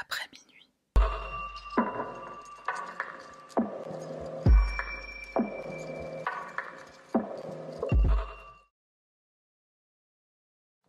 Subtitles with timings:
[0.00, 0.70] après minuit.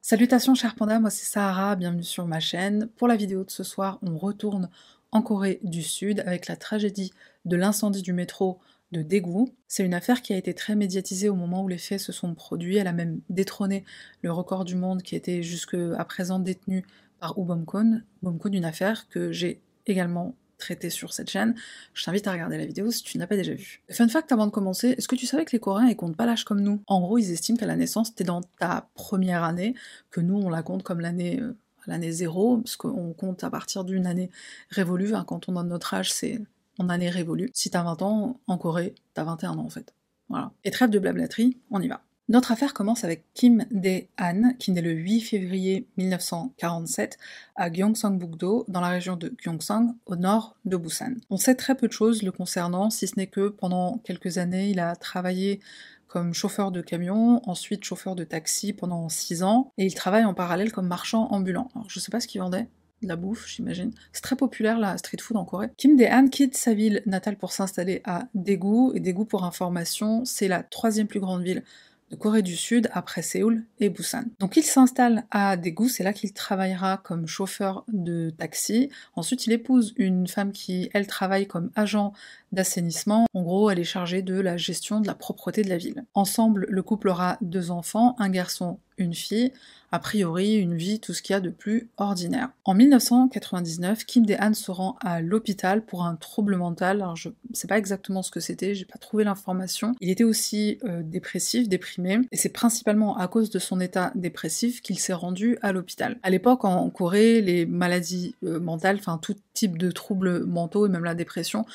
[0.01, 2.87] Salutations chers pandas, moi c'est Sahara, bienvenue sur ma chaîne.
[2.97, 4.69] Pour la vidéo de ce soir, on retourne
[5.11, 7.13] en Corée du Sud avec la tragédie
[7.45, 8.59] de l'incendie du métro
[8.91, 9.51] de Daegu.
[9.67, 12.33] C'est une affaire qui a été très médiatisée au moment où les faits se sont
[12.33, 12.77] produits.
[12.77, 13.85] Elle a même détrôné
[14.23, 16.83] le record du monde qui était jusqu'à présent détenu
[17.19, 18.01] par Ubomkon.
[18.21, 21.55] Ubomkon, une affaire que j'ai également traitée sur cette chaîne.
[21.93, 23.81] Je t'invite à regarder la vidéo si tu n'as pas déjà vu.
[23.89, 26.25] Fun fact avant de commencer, est-ce que tu savais que les Coréens ils comptent pas
[26.25, 26.81] l'âge comme nous?
[26.87, 29.73] En gros, ils estiment qu'à la naissance, t'es dans ta première année,
[30.11, 31.55] que nous on la compte comme l'année euh,
[31.87, 34.29] l'année zéro, parce qu'on compte à partir d'une année
[34.69, 35.15] révolue.
[35.15, 36.39] Hein, quand on donne notre âge, c'est
[36.77, 37.49] en année révolue.
[37.53, 39.93] Si t'as 20 ans, en Corée, t'as 21 ans en fait.
[40.29, 40.51] Voilà.
[40.63, 42.01] Et trêve de blablaterie, on y va.
[42.29, 47.17] Notre affaire commence avec Kim Dae-han, qui naît le 8 février 1947
[47.55, 51.15] à Gyeongsang-bukdo, dans la région de Gyeongsang, au nord de Busan.
[51.31, 54.69] On sait très peu de choses le concernant, si ce n'est que pendant quelques années,
[54.69, 55.59] il a travaillé
[56.05, 60.35] comme chauffeur de camion, ensuite chauffeur de taxi pendant 6 ans, et il travaille en
[60.35, 61.71] parallèle comme marchand ambulant.
[61.73, 62.67] Alors je sais pas ce qu'il vendait,
[63.01, 63.91] de la bouffe, j'imagine.
[64.13, 65.69] C'est très populaire la street food en Corée.
[65.77, 70.47] Kim Dae-han quitte sa ville natale pour s'installer à Daegu, et Daegu, pour information, c'est
[70.47, 71.63] la troisième plus grande ville
[72.09, 74.23] de Corée du Sud après Séoul et Busan.
[74.39, 78.89] Donc il s'installe à Daegu, c'est là qu'il travaillera comme chauffeur de taxi.
[79.15, 82.13] Ensuite il épouse une femme qui, elle, travaille comme agent
[82.51, 83.25] d'assainissement.
[83.33, 86.03] En gros, elle est chargée de la gestion de la propreté de la ville.
[86.13, 89.51] Ensemble, le couple aura deux enfants, un garçon, une fille,
[89.91, 92.49] a priori une vie, tout ce qu'il y a de plus ordinaire.
[92.63, 96.97] En 1999, Kim Dae-han se rend à l'hôpital pour un trouble mental.
[96.97, 99.95] Alors je sais pas exactement ce que c'était, j'ai pas trouvé l'information.
[99.99, 104.81] Il était aussi euh, dépressif, déprimé, et c'est principalement à cause de son état dépressif
[104.81, 106.19] qu'il s'est rendu à l'hôpital.
[106.21, 110.89] À l'époque, en Corée, les maladies euh, mentales, enfin tout type de troubles mentaux et
[110.89, 111.65] même la dépression,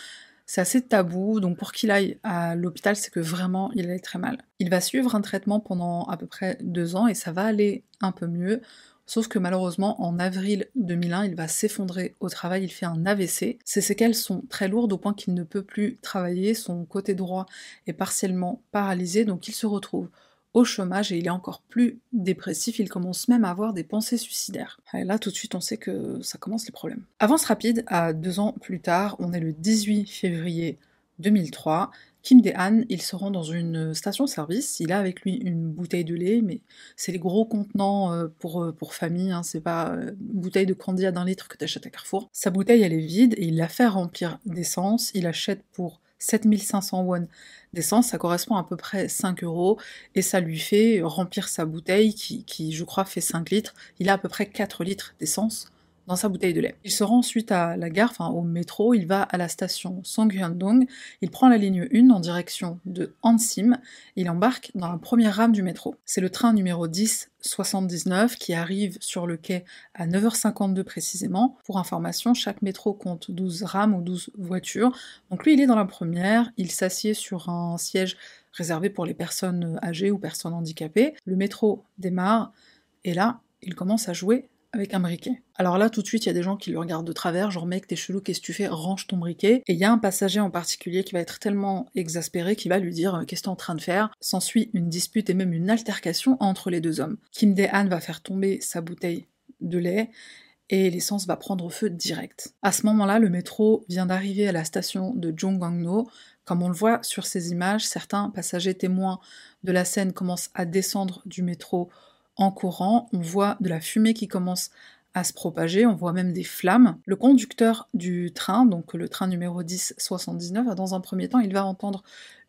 [0.47, 4.19] c'est assez tabou, donc pour qu'il aille à l'hôpital, c'est que vraiment il allait très
[4.19, 4.39] mal.
[4.59, 7.85] Il va suivre un traitement pendant à peu près deux ans et ça va aller
[8.01, 8.61] un peu mieux.
[9.07, 13.59] Sauf que malheureusement, en avril 2001, il va s'effondrer au travail, il fait un AVC.
[13.65, 17.45] Ses séquelles sont très lourdes au point qu'il ne peut plus travailler, son côté droit
[17.87, 20.09] est partiellement paralysé, donc il se retrouve
[20.55, 24.17] au chômage et il est encore plus dépressif, il commence même à avoir des pensées
[24.17, 24.81] suicidaires.
[24.95, 27.03] Et là tout de suite on sait que ça commence les problèmes.
[27.19, 30.79] Avance rapide, à deux ans plus tard, on est le 18 février
[31.19, 31.91] 2003,
[32.25, 36.15] Kim Dae-han, il se rend dans une station-service, il a avec lui une bouteille de
[36.15, 36.63] lait, mais
[36.97, 40.65] c'est les gros contenants euh, pour, euh, pour famille, hein, c'est pas euh, une bouteille
[40.65, 42.31] de candy à d'un litre que tu achètes à Carrefour.
[42.33, 47.03] Sa bouteille elle est vide et il la fait remplir d'essence, il achète pour 7500
[47.03, 47.29] won
[47.73, 49.79] d'essence, ça correspond à peu près 5 euros,
[50.15, 53.75] et ça lui fait remplir sa bouteille qui, qui, je crois, fait 5 litres.
[53.99, 55.74] Il a à peu près 4 litres d'essence
[56.07, 56.77] dans sa bouteille de lait.
[56.85, 60.01] Il se rend ensuite à la gare, enfin au métro, il va à la station
[60.05, 60.87] Songhyundong,
[61.23, 63.79] il prend la ligne 1 en direction de Hansim,
[64.17, 65.97] il embarque dans la première rame du métro.
[66.05, 71.57] C'est le train numéro 1079 qui arrive sur le quai à 9h52 précisément.
[71.65, 74.97] Pour information, chaque métro compte 12 rames ou 12 voitures.
[75.31, 78.17] Donc lui, il est dans la première, il s'assied sur un siège
[78.53, 81.15] réservé pour les personnes âgées ou personnes handicapées.
[81.25, 82.53] Le métro démarre
[83.05, 85.43] et là, il commence à jouer avec un briquet.
[85.57, 87.51] Alors là, tout de suite, il y a des gens qui le regardent de travers,
[87.51, 88.67] genre mec, t'es chelou, qu'est-ce que tu fais?
[88.67, 89.63] Range ton briquet.
[89.67, 92.79] Et il y a un passager en particulier qui va être tellement exaspéré qu'il va
[92.79, 94.11] lui dire Qu'est-ce que t'es en train de faire?
[94.21, 97.19] S'ensuit une dispute et même une altercation entre les deux hommes.
[97.33, 99.27] Kim Dae-han va faire tomber sa bouteille
[99.61, 100.11] de lait
[100.71, 102.55] et l'essence va prendre feu direct.
[102.63, 106.09] À ce moment-là, le métro vient d'arriver à la station de Jonggangno.
[106.45, 109.21] Comme on le voit sur ces images, certains passagers témoins
[109.63, 111.91] de la scène commencent à descendre du métro
[112.37, 114.71] en courant, on voit de la fumée qui commence
[115.15, 116.99] à se propager, on voit même des flammes.
[117.07, 121.65] Le conducteur du train, donc le train numéro 1079, dans un premier temps, il va
[121.65, 122.03] entendre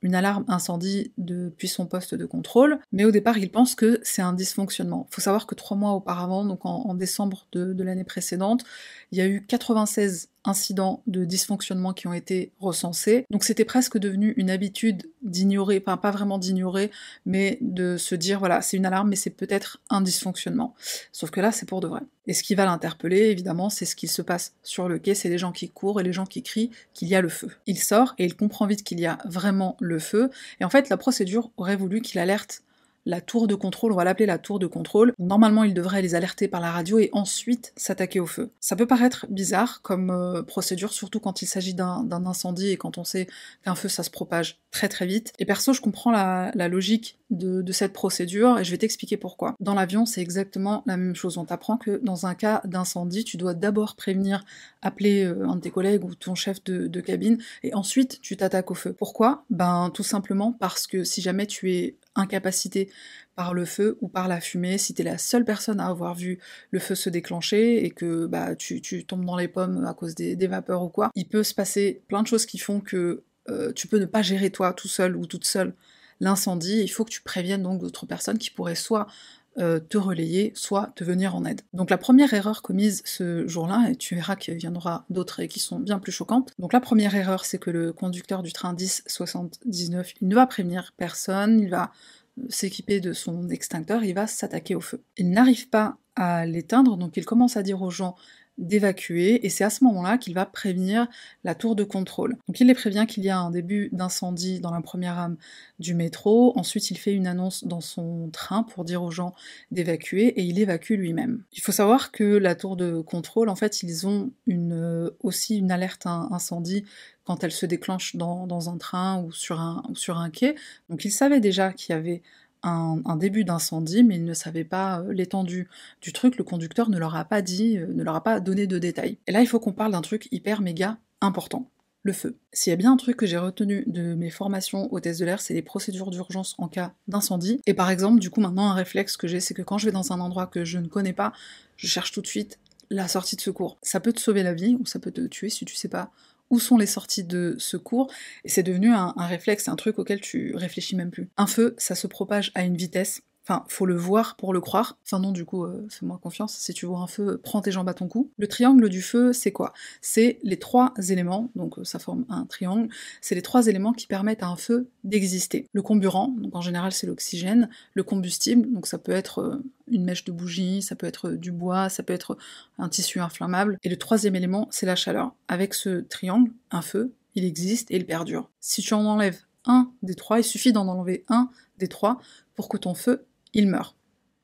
[0.06, 4.22] une alarme incendie depuis son poste de contrôle, mais au départ, il pense que c'est
[4.22, 5.08] un dysfonctionnement.
[5.10, 8.64] Il faut savoir que trois mois auparavant, donc en, décembre de, l'année précédente,
[9.12, 13.26] il y a eu 96 incidents de dysfonctionnement qui ont été recensés.
[13.32, 16.92] Donc c'était presque devenu une habitude d'ignorer, pas vraiment d'ignorer,
[17.26, 20.76] mais de se dire voilà, c'est une alarme, mais c'est peut-être un dysfonctionnement.
[21.12, 22.02] Sauf que là, c'est pour de vrai.
[22.28, 25.30] Et ce qui va l'interpeller, évidemment, c'est ce qui se passe sur le quai, c'est
[25.30, 27.52] les gens qui courent et les gens qui crient qu'il y a le feu.
[27.68, 30.30] Il sort et il comprend vite qu'il y a vraiment le feu.
[30.60, 32.64] Et en fait, la procédure aurait voulu qu'il alerte
[33.06, 35.14] la tour de contrôle, on va l'appeler la tour de contrôle.
[35.20, 38.50] Normalement, il devrait les alerter par la radio et ensuite s'attaquer au feu.
[38.60, 42.98] Ça peut paraître bizarre comme euh, procédure, surtout quand il s'agit d'un incendie et quand
[42.98, 43.28] on sait
[43.64, 45.34] qu'un feu, ça se propage très très vite.
[45.40, 49.56] Et perso, je comprends la, logique de, de, cette procédure et je vais t'expliquer pourquoi.
[49.60, 51.38] Dans l'avion, c'est exactement la même chose.
[51.38, 54.44] On t'apprend que dans un cas d'incendie, tu dois d'abord prévenir,
[54.82, 58.36] appeler euh, un de tes collègues ou ton chef de, de cabine et ensuite tu
[58.36, 58.94] t'attaques au feu.
[58.94, 59.46] Pourquoi?
[59.50, 62.90] Ben tout simplement parce que si jamais tu es incapacité
[63.36, 66.16] par le feu ou par la fumée, si tu es la seule personne à avoir
[66.16, 66.40] vu
[66.72, 70.48] le feu se déclencher et que bah, tu, tombes dans les pommes à cause des,
[70.48, 73.88] vapeurs ou quoi, il peut se passer plein de choses qui font que euh, tu
[73.88, 75.74] peux ne pas gérer toi tout seul ou toute seule
[76.20, 76.80] l'incendie.
[76.82, 79.08] Il faut que tu préviennes donc d'autres personnes qui pourraient soit
[79.58, 81.62] euh, te relayer, soit te venir en aide.
[81.74, 85.40] Donc la première erreur commise ce jour-là, et tu verras qu'il y en aura d'autres
[85.40, 86.52] et qui sont bien plus choquantes.
[86.60, 90.94] Donc la première erreur, c'est que le conducteur du train 1079, il ne va prévenir
[90.98, 91.92] personne, il va
[92.38, 95.02] euh, s'équiper de son extincteur, il va s'attaquer au feu.
[95.18, 98.16] Il n'arrive pas à l'éteindre, donc il commence à dire aux gens
[98.58, 101.08] d'évacuer, et c'est à ce moment-là qu'il va prévenir
[101.44, 102.38] la tour de contrôle.
[102.48, 105.38] Donc il les prévient qu'il y a un début d'incendie dans la première rame
[105.80, 109.34] du métro, ensuite il fait une annonce dans son train pour dire aux gens
[109.72, 111.44] d'évacuer, et il évacue lui-même.
[111.52, 115.72] Il faut savoir que la tour de contrôle, en fait, ils ont une, aussi une
[115.72, 116.86] alerte incendie
[117.26, 120.56] quand elle se déclenche dans, un train ou sur un, sur un quai,
[120.90, 122.22] donc ils savaient déjà qu'il y avait
[122.66, 125.70] un, début d'incendie, mais ils ne savaient pas euh, l'étendue
[126.02, 128.68] du truc, le conducteur ne leur a pas dit, euh, ne leur a pas donné
[128.68, 129.18] de détails.
[129.28, 131.70] Et là, il faut qu'on parle d'un truc hyper méga important
[132.06, 132.38] le feu.
[132.54, 135.42] S'il y a bien un truc que j'ai retenu de mes formations hôtesse de l'air,
[135.42, 137.60] c'est les procédures d'urgence en cas d'incendie.
[137.66, 139.92] Et par exemple, du coup, maintenant, un réflexe que j'ai, c'est que quand je vais
[139.92, 141.34] dans un endroit que je ne connais pas,
[141.78, 142.60] je cherche tout de suite
[142.92, 143.80] la sortie de secours.
[143.82, 146.12] Ça peut te sauver la vie, ou ça peut te tuer si tu sais pas
[146.50, 148.12] où sont les sorties de secours,
[148.44, 151.30] et c'est devenu un, réflexe, un truc auquel tu réfléchis même plus.
[151.38, 154.98] Un feu, ça se propage à une vitesse Enfin, faut le voir pour le croire.
[155.06, 156.56] Enfin non, du coup, euh, fais-moi confiance.
[156.58, 158.32] Si tu vois un feu, prends tes jambes à ton cou.
[158.40, 159.72] Le triangle du feu, c'est quoi?
[160.02, 162.90] C'est les trois éléments, donc euh, ça forme un triangle,
[163.22, 165.68] c'est les trois éléments qui permettent à un feu d'exister.
[165.74, 170.04] Le comburant, donc en général c'est l'oxygène, le combustible, donc ça peut être euh, une
[170.04, 172.38] mèche de bougie, ça peut être du bois, ça peut être
[172.78, 173.78] un tissu inflammable.
[173.84, 175.34] Et le troisième élément, c'est la chaleur.
[175.48, 178.50] Avec ce triangle, un feu, il existe et il perdure.
[178.60, 182.20] Si tu en enlèves un des trois, il suffit d'en enlever un des trois
[182.56, 183.96] pour que ton feu il meurt.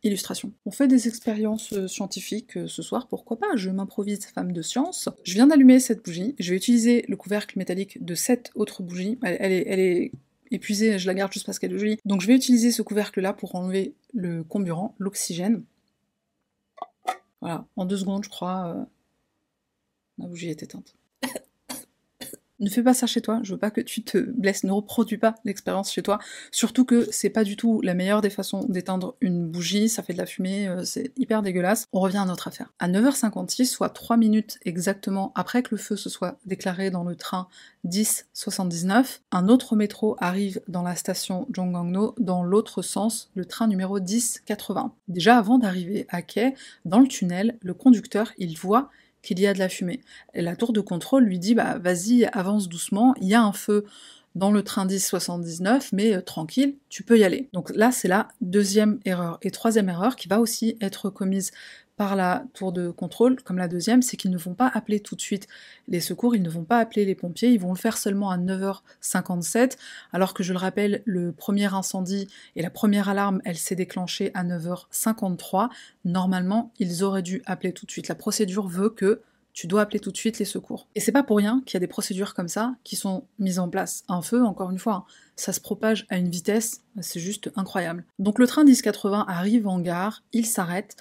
[0.04, 0.52] Illustration.
[0.66, 3.56] On fait des expériences euh, scientifiques euh, ce soir, pourquoi pas?
[3.56, 5.10] Je m'improvise femme de science.
[5.24, 9.20] Je viens d'allumer cette bougie, je vais utiliser le couvercle métallique de cette autre bougie.
[9.22, 10.12] Elle, est, elle est
[10.52, 11.98] épuisée, je la garde juste parce qu'elle est jolie.
[12.06, 15.64] Donc je vais utiliser ce couvercle-là pour enlever le comburant, l'oxygène.
[17.42, 18.86] Voilà, en deux secondes, je crois, euh,
[20.20, 20.96] la bougie est éteinte.
[22.62, 25.18] Ne fais pas ça chez toi, je veux pas que tu te blesses, ne reproduis
[25.18, 26.20] pas l'expérience chez toi.
[26.52, 30.14] Surtout que c'est pas du tout la meilleure des façons d'éteindre une bougie, ça fait
[30.14, 31.88] de la fumée, euh, c'est hyper dégueulasse.
[31.92, 32.72] On revient à notre affaire.
[32.78, 37.16] À 9h56, soit 3 minutes exactement après que le feu se soit déclaré dans le
[37.16, 37.48] train
[37.84, 44.00] 1079, un autre métro arrive dans la station Jonggangno dans l'autre sens, le train numéro
[44.00, 44.94] 1080.
[45.08, 46.54] Déjà avant d'arriver à quai,
[46.86, 48.92] dans le tunnel, le conducteur, il voit
[49.22, 50.02] qu'il y a de la fumée.
[50.34, 53.54] Et la tour de contrôle lui dit bah vas-y, avance doucement, il y a un
[53.54, 53.86] feu
[54.36, 57.50] dans le train 1079, mais euh, tranquille, tu peux y aller.
[57.54, 59.40] Donc là, c'est la deuxième erreur.
[59.42, 61.52] Et troisième erreur qui va aussi être commise
[62.16, 65.22] la tour de contrôle, comme la deuxième, c'est qu'ils ne vont pas appeler tout de
[65.22, 65.48] suite
[65.88, 68.38] les secours, ils ne vont pas appeler les pompiers, ils vont le faire seulement à
[68.38, 69.78] 9h57,
[70.12, 74.32] alors que je le rappelle, le premier incendie et la première alarme, elle s'est déclenchée
[74.34, 75.70] à 9h53.
[76.06, 78.08] Normalement, ils auraient dû appeler tout de suite.
[78.08, 79.22] La procédure veut que
[79.54, 80.88] tu dois appeler tout de suite les secours.
[80.96, 83.60] Et c'est pas pour rien qu'il y a des procédures comme ça qui sont mises
[83.60, 84.04] en place.
[84.08, 85.06] Un feu, encore une fois, hein,
[85.36, 88.06] ça se propage à une vitesse, c'est juste incroyable.
[88.20, 90.96] Donc le train 1080 arrive en gare, il s'arrête,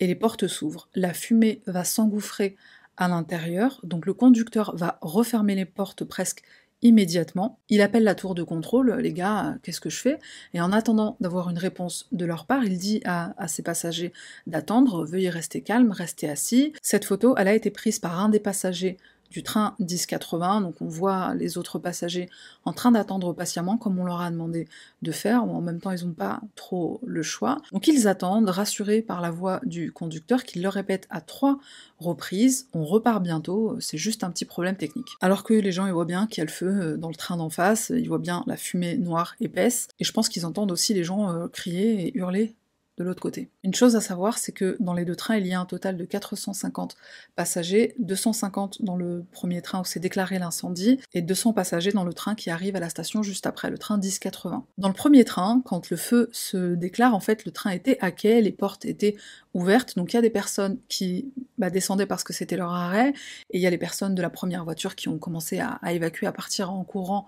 [0.00, 0.88] et les portes s'ouvrent.
[0.94, 2.56] La fumée va s'engouffrer
[2.96, 6.42] à l'intérieur, donc le conducteur va refermer les portes presque
[6.82, 7.58] immédiatement.
[7.68, 10.18] Il appelle la tour de contrôle, les gars, qu'est-ce que je fais?
[10.54, 14.12] Et en attendant d'avoir une réponse de leur part, il dit à, ses passagers
[14.46, 16.72] d'attendre, veuillez rester calme, rester assis.
[16.82, 18.96] Cette photo, elle a été prise par un des passagers
[19.30, 22.28] du train 1080, donc on voit les autres passagers
[22.64, 24.68] en train d'attendre patiemment comme on leur a demandé
[25.02, 27.58] de faire, en même temps ils n'ont pas trop le choix.
[27.72, 31.58] Donc ils attendent, rassurés par la voix du conducteur qui leur répète à trois
[31.98, 35.08] reprises, on repart bientôt, c'est juste un petit problème technique.
[35.20, 37.14] Alors que les gens ils voient bien qu'il y a le feu euh, dans le
[37.14, 40.72] train d'en face, ils voient bien la fumée noire épaisse, et je pense qu'ils entendent
[40.72, 42.54] aussi les gens euh, crier et hurler
[43.02, 43.50] l'autre côté.
[43.64, 45.96] Une chose à savoir, c'est que dans les deux trains, il y a un total
[45.96, 46.96] de 450
[47.36, 52.12] passagers, 250 dans le premier train où s'est déclaré l'incendie, et 200 passagers dans le
[52.12, 54.64] train qui arrive à la station juste après, le train 1080.
[54.78, 58.10] Dans le premier train, quand le feu se déclare, en fait, le train était à
[58.10, 59.16] quai, les portes étaient
[59.54, 63.12] ouvertes, donc il y a des personnes qui bah, descendaient parce que c'était leur arrêt,
[63.50, 66.26] et il y a les personnes de la première voiture qui ont commencé à évacuer,
[66.26, 67.26] à partir en courant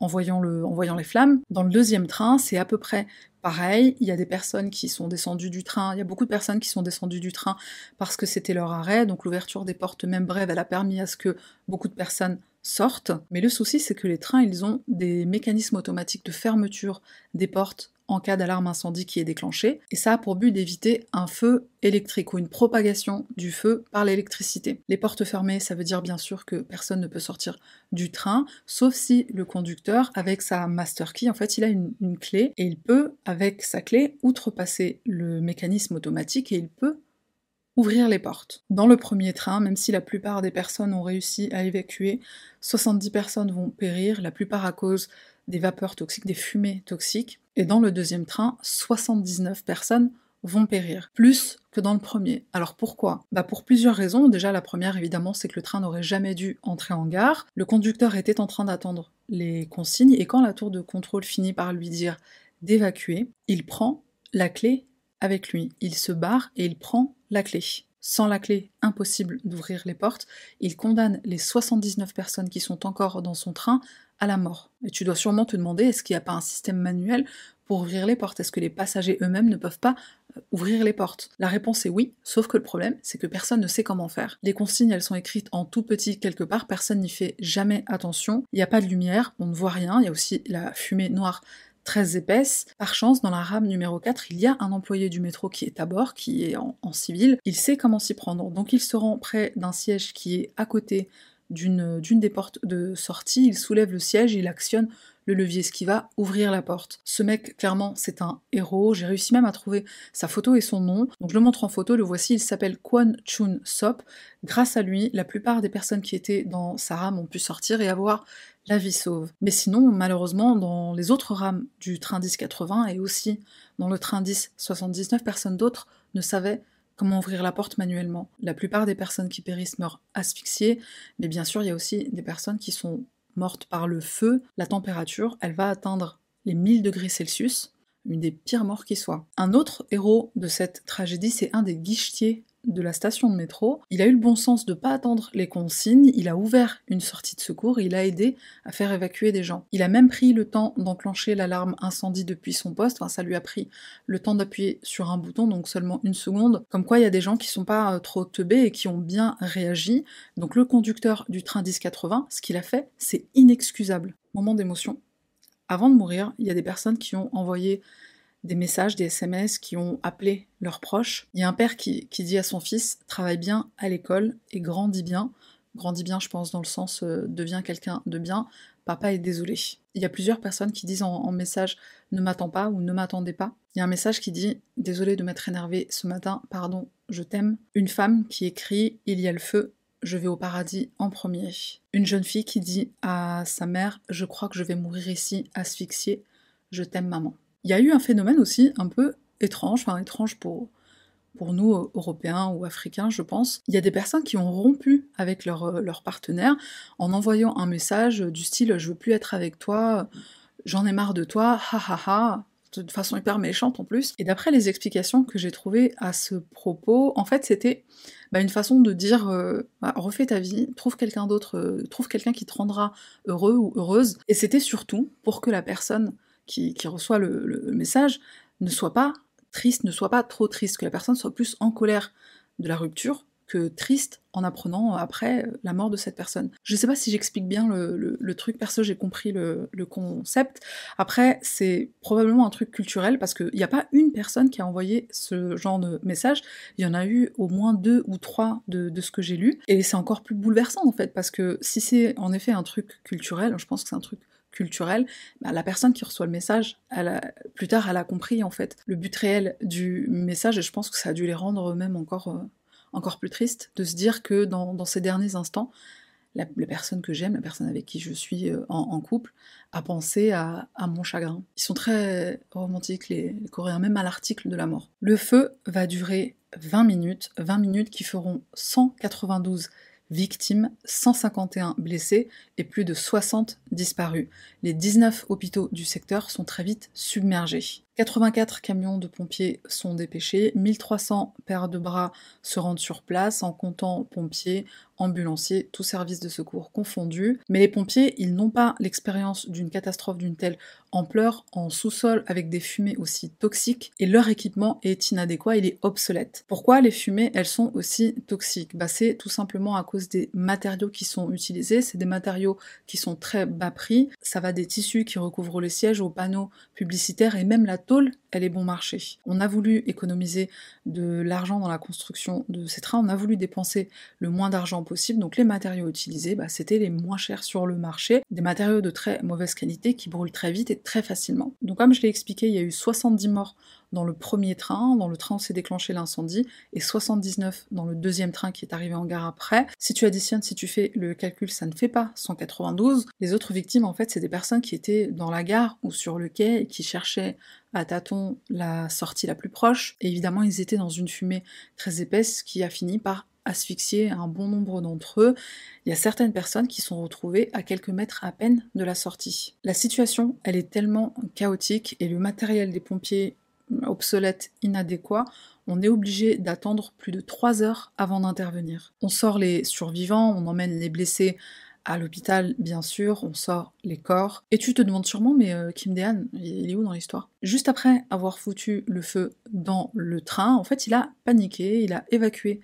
[0.00, 1.40] en voyant, le, en voyant les flammes.
[1.50, 3.06] Dans le deuxième train, c'est à peu près
[3.42, 3.96] pareil.
[4.00, 5.94] Il y a des personnes qui sont descendues du train.
[5.94, 7.56] Il y a beaucoup de personnes qui sont descendues du train
[7.98, 9.06] parce que c'était leur arrêt.
[9.06, 11.36] Donc l'ouverture des portes, même brève, elle a permis à ce que
[11.68, 13.12] beaucoup de personnes sortent.
[13.30, 17.02] Mais le souci, c'est que les trains, ils ont des mécanismes automatiques de fermeture
[17.34, 21.06] des portes en cas d'alarme incendie qui est déclenchée, et ça a pour but d'éviter
[21.12, 24.80] un feu électrique ou une propagation du feu par l'électricité.
[24.88, 27.58] Les portes fermées, ça veut dire bien sûr que personne ne peut sortir
[27.92, 31.94] du train, sauf si le conducteur, avec sa master key, en fait, il a une,
[32.18, 36.98] clé, et il peut, avec sa clé, outrepasser le mécanisme automatique, et il peut
[37.76, 38.64] ouvrir les portes.
[38.68, 42.20] Dans le premier train, même si la plupart des personnes ont réussi à évacuer,
[42.60, 45.08] 70 personnes vont périr, la plupart à cause
[45.48, 47.39] des vapeurs toxiques, des fumées toxiques.
[47.56, 52.46] Et dans le deuxième train, 79 personnes vont périr, plus que dans le premier.
[52.52, 53.24] Alors pourquoi?
[53.32, 54.28] Bah pour plusieurs raisons.
[54.28, 57.46] Déjà la première évidemment c'est que le train n'aurait jamais dû entrer en gare.
[57.54, 61.52] Le conducteur était en train d'attendre les consignes et quand la tour de contrôle finit
[61.52, 62.16] par lui dire
[62.62, 64.02] d'évacuer, il prend
[64.32, 64.86] la clé
[65.20, 65.70] avec lui.
[65.80, 67.62] Il se barre et il prend la clé.
[68.02, 70.26] Sans la clé, impossible d'ouvrir les portes.
[70.60, 73.82] Il condamne les 79 personnes qui sont encore dans son train
[74.20, 74.70] à la mort.
[74.84, 77.24] Et tu dois sûrement te demander, est-ce qu'il n'y a pas un système manuel
[77.66, 78.40] pour ouvrir les portes?
[78.40, 79.96] Est-ce que les passagers eux-mêmes ne peuvent pas
[80.36, 81.30] euh, ouvrir les portes?
[81.38, 84.38] La réponse est oui, sauf que le problème, c'est que personne ne sait comment faire.
[84.42, 88.44] Les consignes, elles sont écrites en tout petit quelque part, personne n'y fait jamais attention.
[88.52, 90.72] Il n'y a pas de lumière, on ne voit rien, il y a aussi la
[90.72, 91.42] fumée noire
[91.84, 92.66] très épaisse.
[92.78, 95.64] Par chance, dans la rame numéro 4, il y a un employé du métro qui
[95.64, 97.38] est à bord, qui est en, en civil.
[97.44, 98.50] Il sait comment s'y prendre.
[98.50, 101.08] Donc il se rend près d'un siège qui est à côté
[101.50, 104.88] d'une des portes de sortie, il soulève le siège, il actionne
[105.26, 107.00] le levier, ce qui va ouvrir la porte.
[107.04, 108.94] Ce mec, clairement, c'est un héros.
[108.94, 111.08] J'ai réussi même à trouver sa photo et son nom.
[111.20, 114.02] Donc je le montre en photo, le voici, il s'appelle Kwon Chun Sop.
[114.44, 117.80] Grâce à lui, la plupart des personnes qui étaient dans sa rame ont pu sortir
[117.80, 118.24] et avoir
[118.66, 119.32] la vie sauve.
[119.40, 123.40] Mais sinon, malheureusement, dans les autres rames du train 1080 et aussi
[123.78, 126.62] dans le train 1079, personne d'autre ne savait
[127.00, 128.28] comment ouvrir la porte manuellement.
[128.42, 130.80] La plupart des personnes qui périssent meurent asphyxiées,
[131.18, 134.42] mais bien sûr, il y a aussi des personnes qui sont mortes par le feu.
[134.58, 137.72] La température, elle va atteindre les 1000 degrés Celsius,
[138.04, 139.26] une des pires morts qui soient.
[139.38, 143.80] Un autre héros de cette tragédie, c'est un des guichetiers de la station de métro,
[143.90, 147.00] il a eu le bon sens de pas attendre les consignes, il a ouvert une
[147.00, 149.66] sortie de secours, il a aidé à faire évacuer des gens.
[149.72, 153.34] Il a même pris le temps d'enclencher l'alarme incendie depuis son poste, enfin ça lui
[153.34, 153.68] a pris
[154.06, 156.64] le temps d'appuyer sur un bouton, donc seulement une seconde.
[156.68, 158.88] Comme quoi il y a des gens qui sont pas euh, trop teubés et qui
[158.88, 160.04] ont bien réagi.
[160.36, 164.14] Donc le conducteur du train 1080, ce qu'il a fait, c'est inexcusable.
[164.34, 165.00] Moment d'émotion.
[165.68, 167.80] Avant de mourir, il y a des personnes qui ont envoyé
[168.44, 171.28] des messages, des SMS qui ont appelé leurs proches.
[171.34, 174.60] Il y a un père qui, dit à son fils travaille bien à l'école et
[174.60, 175.32] grandit bien.
[175.76, 178.46] Grandit bien, je pense, dans le sens euh, devient quelqu'un de bien.
[178.84, 179.54] Papa est désolé.
[179.94, 181.76] Il y a plusieurs personnes qui disent en, message
[182.12, 183.54] ne m'attends pas ou ne m'attendez pas.
[183.74, 187.22] Il y a un message qui dit désolé de m'être énervé ce matin, pardon, je
[187.22, 187.56] t'aime.
[187.74, 191.50] Une femme qui écrit il y a le feu, je vais au paradis en premier.
[191.92, 195.50] Une jeune fille qui dit à sa mère je crois que je vais mourir ici
[195.54, 196.24] asphyxiée,
[196.72, 197.36] je t'aime maman.
[197.64, 200.68] Il y a eu un phénomène aussi un peu étrange, enfin étrange pour,
[201.40, 203.62] nous, Européens ou Africains, je pense.
[203.68, 206.56] Il y a des personnes qui ont rompu avec leur, euh, leur partenaire
[206.98, 210.10] en envoyant un message du style Je veux plus être avec toi,
[210.64, 212.44] j'en ai marre de toi, ha ha ha,
[212.78, 214.14] de façon hyper méchante en plus.
[214.18, 217.84] Et d'après les explications que j'ai trouvées à ce propos, en fait c'était
[218.32, 222.08] bah, une façon de dire euh, bah, refais ta vie, trouve quelqu'un d'autre, euh, trouve
[222.08, 222.92] quelqu'un qui te rendra
[223.26, 224.18] heureux ou heureuse.
[224.28, 226.12] Et c'était surtout pour que la personne
[226.50, 228.20] qui, reçoit le, message
[228.60, 229.12] ne soit pas
[229.52, 232.12] triste, ne soit pas trop triste, que la personne soit plus en colère
[232.58, 236.50] de la rupture que triste en apprenant après la mort de cette personne.
[236.62, 240.60] Je sais pas si j'explique bien le, truc, perso j'ai compris le, concept.
[240.98, 244.66] Après, c'est probablement un truc culturel parce qu'il n'y a pas une personne qui a
[244.66, 246.42] envoyé ce genre de message,
[246.78, 249.58] il y en a eu au moins deux ou trois de ce que j'ai lu,
[249.66, 253.00] et c'est encore plus bouleversant en fait, parce que si c'est en effet un truc
[253.02, 255.06] culturel, je pense que c'est un truc culturel,
[255.40, 258.76] bah, la personne qui reçoit le message, elle plus tard, elle a compris en fait
[258.86, 261.96] le but réel du message et je pense que ça a dû les rendre eux-mêmes
[261.96, 262.42] encore, euh,
[262.92, 265.70] encore plus tristes de se dire que dans, ces derniers instants,
[266.34, 269.32] la, personne que j'aime, la personne avec qui je suis euh, en, couple,
[269.72, 271.42] à penser à, mon chagrin.
[271.56, 274.90] Ils sont très romantiques, les, les Coréens, même à l'article de la mort.
[275.00, 279.70] Le feu va durer 20 minutes, 20 minutes qui feront 192
[280.10, 284.28] victimes, 151 blessés et plus de 60 disparus.
[284.62, 287.84] Les 19 hôpitaux du secteur sont très vite submergés.
[288.00, 293.52] 84 camions de pompiers sont dépêchés, 1300 paires de bras se rendent sur place en
[293.52, 294.64] comptant pompiers,
[294.96, 297.40] ambulanciers, tous services de secours confondus.
[297.50, 300.56] Mais les pompiers, ils n'ont pas l'expérience d'une catastrophe d'une telle
[300.92, 305.78] ampleur en sous-sol avec des fumées aussi toxiques et leur équipement est inadéquat, il est
[305.82, 306.44] obsolète.
[306.48, 308.76] Pourquoi les fumées, elles sont aussi toxiques?
[308.76, 312.96] Bah, C'est tout simplement à cause des matériaux qui sont utilisés, c'est des matériaux qui
[312.96, 317.36] sont très bas prix, ça va des tissus qui recouvrent les sièges aux panneaux publicitaires
[317.36, 317.78] et même la
[318.30, 319.18] elle est bon marché.
[319.26, 320.50] On a voulu économiser
[320.86, 324.82] de l'argent dans la construction de ces trains, on a voulu dépenser le moins d'argent
[324.82, 328.80] possible, donc les matériaux utilisés, bah, c'était les moins chers sur le marché, des matériaux
[328.80, 331.52] de très mauvaise qualité qui brûlent très vite et très facilement.
[331.62, 333.56] Donc comme je l'ai expliqué, il y a eu 70 morts
[333.92, 337.94] dans le premier train, dans le train où s'est déclenché l'incendie, et 79 dans le
[337.94, 339.66] deuxième train qui est arrivé en gare après.
[339.78, 343.06] Si tu additionnes, si tu fais le calcul, ça ne fait pas 192.
[343.20, 346.18] Les autres victimes, en fait, c'est des personnes qui étaient dans la gare ou sur
[346.18, 347.36] le quai et qui cherchaient
[347.72, 349.96] à tâtons la sortie la plus proche.
[350.00, 351.44] Évidemment, ils étaient dans une fumée
[351.76, 355.34] très épaisse qui a fini par asphyxier un bon nombre d'entre eux.
[355.84, 358.94] Il y a certaines personnes qui sont retrouvées à quelques mètres à peine de la
[358.94, 359.56] sortie.
[359.64, 363.36] La situation, elle est tellement chaotique et le matériel des pompiers
[363.86, 365.24] obsolète, inadéquat,
[365.66, 368.94] on est obligé d'attendre plus de 3 heures avant d'intervenir.
[369.02, 371.36] On sort les survivants, on emmène les blessés
[371.84, 374.44] à l'hôpital, bien sûr, on sort les corps.
[374.50, 377.30] Et tu te demandes sûrement, mais euh, Kim Dehan, il est où dans l'histoire?
[377.42, 381.92] Juste après avoir foutu le feu dans le train, en fait, il a paniqué, il
[381.92, 382.60] a évacué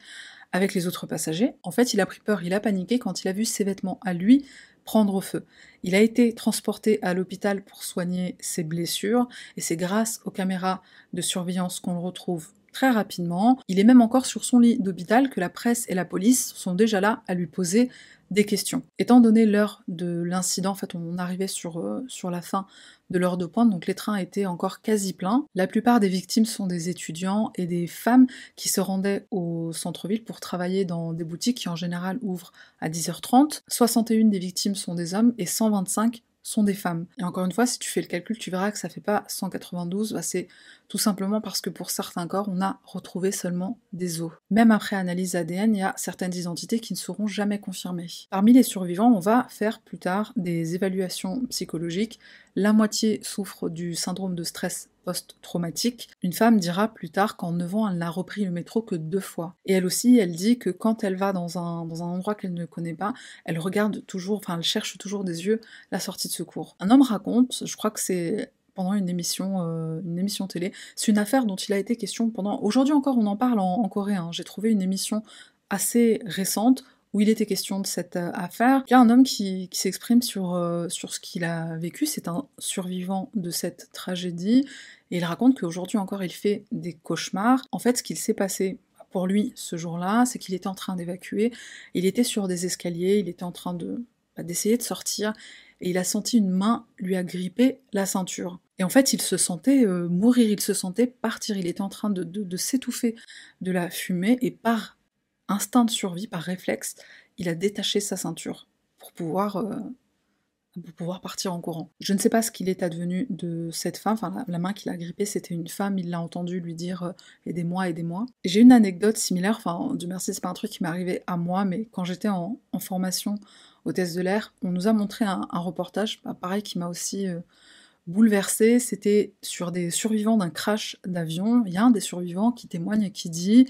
[0.53, 1.55] avec les autres passagers.
[1.63, 3.99] En fait, il a pris peur, il a paniqué quand il a vu ses vêtements
[4.05, 4.47] à lui
[4.87, 5.45] prendre feu.
[5.83, 9.29] Il a été transporté à l'hôpital pour soigner ses blessures,
[9.59, 13.59] et c'est grâce aux caméras de surveillance qu'on le retrouve très rapidement.
[13.69, 16.75] Il est même encore sur son lit d'hôpital que la presse et la police sont
[16.75, 17.91] déjà là à lui poser
[18.31, 18.83] des questions.
[18.99, 22.67] Étant donné l'heure de l'incident, en fait on arrivait sur, euh, sur la fin
[23.11, 25.47] de l'heure de pointe, donc les trains étaient encore quasi pleins.
[25.55, 30.25] La plupart des victimes sont des étudiants et des femmes qui se rendaient au centre-ville
[30.25, 33.63] pour travailler dans des boutiques qui en général ouvrent à 10h30.
[33.69, 37.07] 61 des victimes sont des hommes et 125 sont des femmes.
[37.19, 39.25] Et encore une fois, si tu fais le calcul, tu verras que ça fait pas
[39.27, 40.47] 192, bah c'est
[40.87, 44.31] tout simplement parce que pour certains corps, on a retrouvé seulement des os.
[44.51, 48.07] Même après analyse ADN, il y a certaines identités qui ne seront jamais confirmées.
[48.31, 52.21] Parmi les survivants, on va faire plus tard des évaluations psychologiques.
[52.55, 56.11] La moitié souffre du syndrome de stress post-traumatique.
[56.23, 59.21] Une femme dira plus tard qu'en 9 ans, elle n'a repris le métro que deux
[59.21, 59.55] fois.
[59.65, 62.55] Et elle aussi, elle dit que quand elle va dans un, dans un endroit qu'elle
[62.55, 63.15] ne connaît pas,
[63.45, 65.61] elle regarde toujours, enfin, elle cherche toujours des yeux
[65.93, 66.77] la sortie de secours.
[66.81, 70.73] Un homme raconte, je crois que c'est pendant une émission, euh, une émission télé.
[70.97, 72.61] C'est une affaire dont il a été question pendant.
[72.61, 74.25] Aujourd'hui encore, on en parle en, coréen.
[74.25, 74.33] Hein.
[74.33, 75.23] J'ai trouvé une émission
[75.71, 78.85] assez récente où il était question de cette euh, affaire.
[78.89, 82.29] Il y a un homme qui, s'exprime sur, euh, sur ce qu'il a vécu, c'est
[82.29, 84.69] un survivant de cette tragédie,
[85.11, 87.63] et il raconte qu'aujourd'hui encore il fait des cauchemars.
[87.73, 88.79] En fait, ce qu'il s'est passé
[89.11, 91.53] pour lui ce jour-là, c'est qu'il était en train d'évacuer,
[91.95, 94.05] il était sur des escaliers, il était en train de
[94.37, 95.33] bah, d'essayer de sortir,
[95.81, 98.61] et il a senti une main lui agripper la ceinture.
[98.79, 101.89] Et en fait, il se sentait euh, mourir, il se sentait partir, il était en
[101.89, 103.15] train de, de s'étouffer
[103.63, 104.99] de la fumée, et par
[105.49, 106.97] instinct de survie, par réflexe,
[107.39, 108.67] il a détaché sa ceinture
[108.99, 109.77] pour pouvoir, euh,
[110.83, 111.91] pour pouvoir partir en courant.
[112.01, 114.17] Je ne sais pas ce qu'il est advenu de cette femme,
[114.49, 117.13] la, main qu'il a grippée c'était une femme, il l'a entendu lui dire euh,
[117.47, 118.27] aidez-moi, aidez-moi.
[118.45, 121.37] J'ai une anecdote similaire, enfin du merci c'est pas un truc qui m'est arrivé à
[121.37, 123.37] moi, mais quand j'étais en, formation
[123.87, 127.27] au test de l'air, on nous a montré un, reportage, bah, pareil qui m'a aussi...
[127.27, 127.41] Euh,
[128.07, 131.65] bouleversé, c'était sur des survivants d'un crash d'avion.
[131.67, 133.67] Il y a un des survivants qui témoigne et qui dit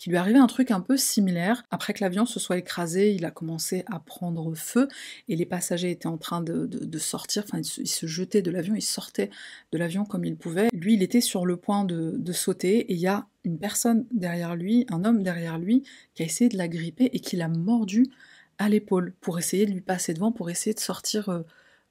[0.00, 1.62] qu'il lui arrivait un truc un peu similaire.
[1.70, 4.88] Après que l'avion se soit écrasé, il a commencé à prendre feu
[5.28, 8.80] et les passagers étaient en train de, sortir, enfin ils se, jetaient de l'avion, ils
[8.80, 9.28] sortaient
[9.72, 10.70] de l'avion comme ils pouvaient.
[10.72, 14.56] Lui, il était sur le point de, sauter et il y a une personne derrière
[14.56, 15.82] lui, un homme derrière lui,
[16.14, 18.06] qui a essayé de la gripper et qui l'a mordu
[18.56, 21.42] à l'épaule pour essayer de lui passer devant, pour essayer de sortir euh,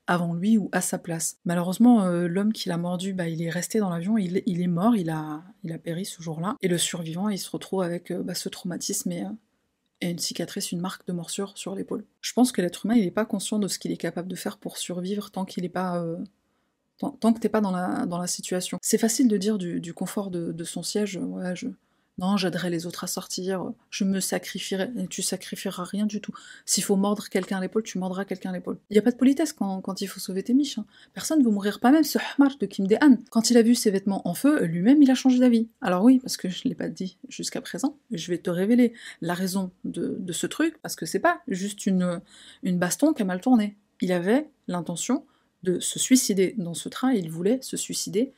[0.10, 1.38] avant lui ou à sa place.
[1.46, 4.96] Malheureusement, euh, l'homme qui l'a mordu, bah, il est resté dans l'avion, il, est mort,
[4.96, 6.56] il a, il a péri ce jour-là.
[6.64, 9.30] Et le survivant, il se retrouve avec euh, bah, ce traumatisme et, euh,
[10.02, 12.06] et, une cicatrice, une marque de morsure sur l'épaule.
[12.22, 14.36] Je pense que l'être humain, il n'est pas conscient de ce qu'il est capable de
[14.36, 16.04] faire pour survivre tant qu'il n'est pas...
[16.98, 18.78] Tant, que t'es pas dans la, dans la situation.
[18.82, 21.54] C'est facile de dire du, confort de, son siège, ouais,
[22.20, 24.90] Non, j'aiderai les autres à sortir, je me sacrifierai.
[24.98, 26.34] Et tu sacrifieras rien du tout.
[26.66, 28.78] S'il faut mordre quelqu'un à l'épaule, tu mordras quelqu'un à l'épaule.
[28.90, 30.78] Il n'y a pas de politesse quand, il faut sauver tes miches.
[30.78, 30.86] Hein.
[31.14, 33.18] Personne ne veut mourir, pas même ce Hamar de Kim Dehan.
[33.30, 35.70] Quand il a vu ses vêtements en feu, lui-même, il a changé d'avis.
[35.80, 38.92] Alors oui, parce que je ne l'ai pas dit jusqu'à présent, je vais te révéler
[39.22, 42.22] la raison de, ce truc, parce que c'est pas juste une,
[42.64, 43.78] baston qui a mal tourné.
[44.02, 45.24] Il avait l'intention
[45.64, 48.34] de se suicider dans ce train il voulait se suicider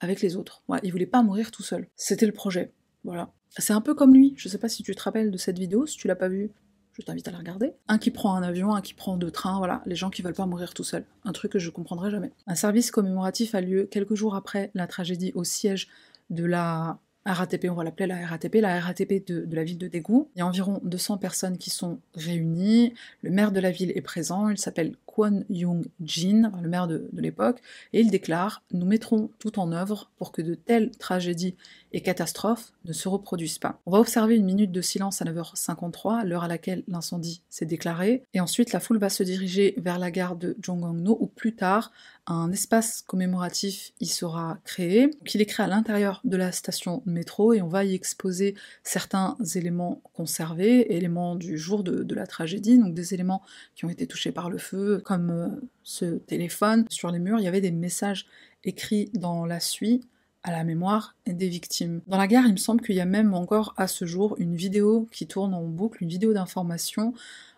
[0.00, 0.62] avec les autres.
[0.82, 1.86] Il voulait pas mourir tout seul.
[1.96, 2.70] C'était le projet.
[3.06, 3.30] Voilà.
[3.50, 4.34] C'est un peu comme lui.
[4.36, 6.50] Je sais pas si tu te rappelles de cette vidéo, si tu l'as pas vue,
[6.92, 7.72] je t'invite à la regarder.
[7.88, 10.34] Un qui prend un avion, un qui prend deux trains, voilà, les gens qui veulent
[10.34, 11.04] pas mourir tout seuls.
[11.24, 12.32] Un truc que je comprendrai jamais.
[12.46, 15.88] Un service commémoratif a lieu quelques jours après la tragédie au siège
[16.30, 20.26] de la RATP, on va l'appeler la RATP, la RATP de, la ville de Daegu.
[20.34, 22.94] Il y a environ 200 personnes qui sont réunies.
[23.22, 27.60] Le maire de la ville est présent, il s'appelle Kwon Young-jin, le maire de, l'époque,
[27.92, 31.56] et il déclare Nous mettrons tout en œuvre pour que de telles tragédies
[31.92, 33.80] et catastrophes ne se reproduisent pas.
[33.86, 38.24] On va observer une minute de silence à 9h53, l'heure à laquelle l'incendie s'est déclaré,
[38.34, 41.92] et ensuite la foule va se diriger vers la gare de Jongangno, où plus tard,
[42.26, 45.10] un espace commémoratif y sera créé.
[45.24, 48.54] qui il est créé à l'intérieur de la station métro, et on va y exposer
[48.82, 53.42] certains éléments conservés, éléments du jour de, de la tragédie, donc des éléments
[53.74, 55.48] qui ont été touchés par le feu, comme euh,
[55.82, 56.84] ce téléphone.
[56.88, 58.26] Sur les murs, il y avait des messages
[58.64, 60.02] écrits dans la suie
[60.46, 62.00] à la mémoire des victimes.
[62.06, 64.54] Dans la gare, il me semble qu'il y a même encore à ce jour une
[64.54, 67.14] vidéo qui tourne en boucle, une vidéo d'information,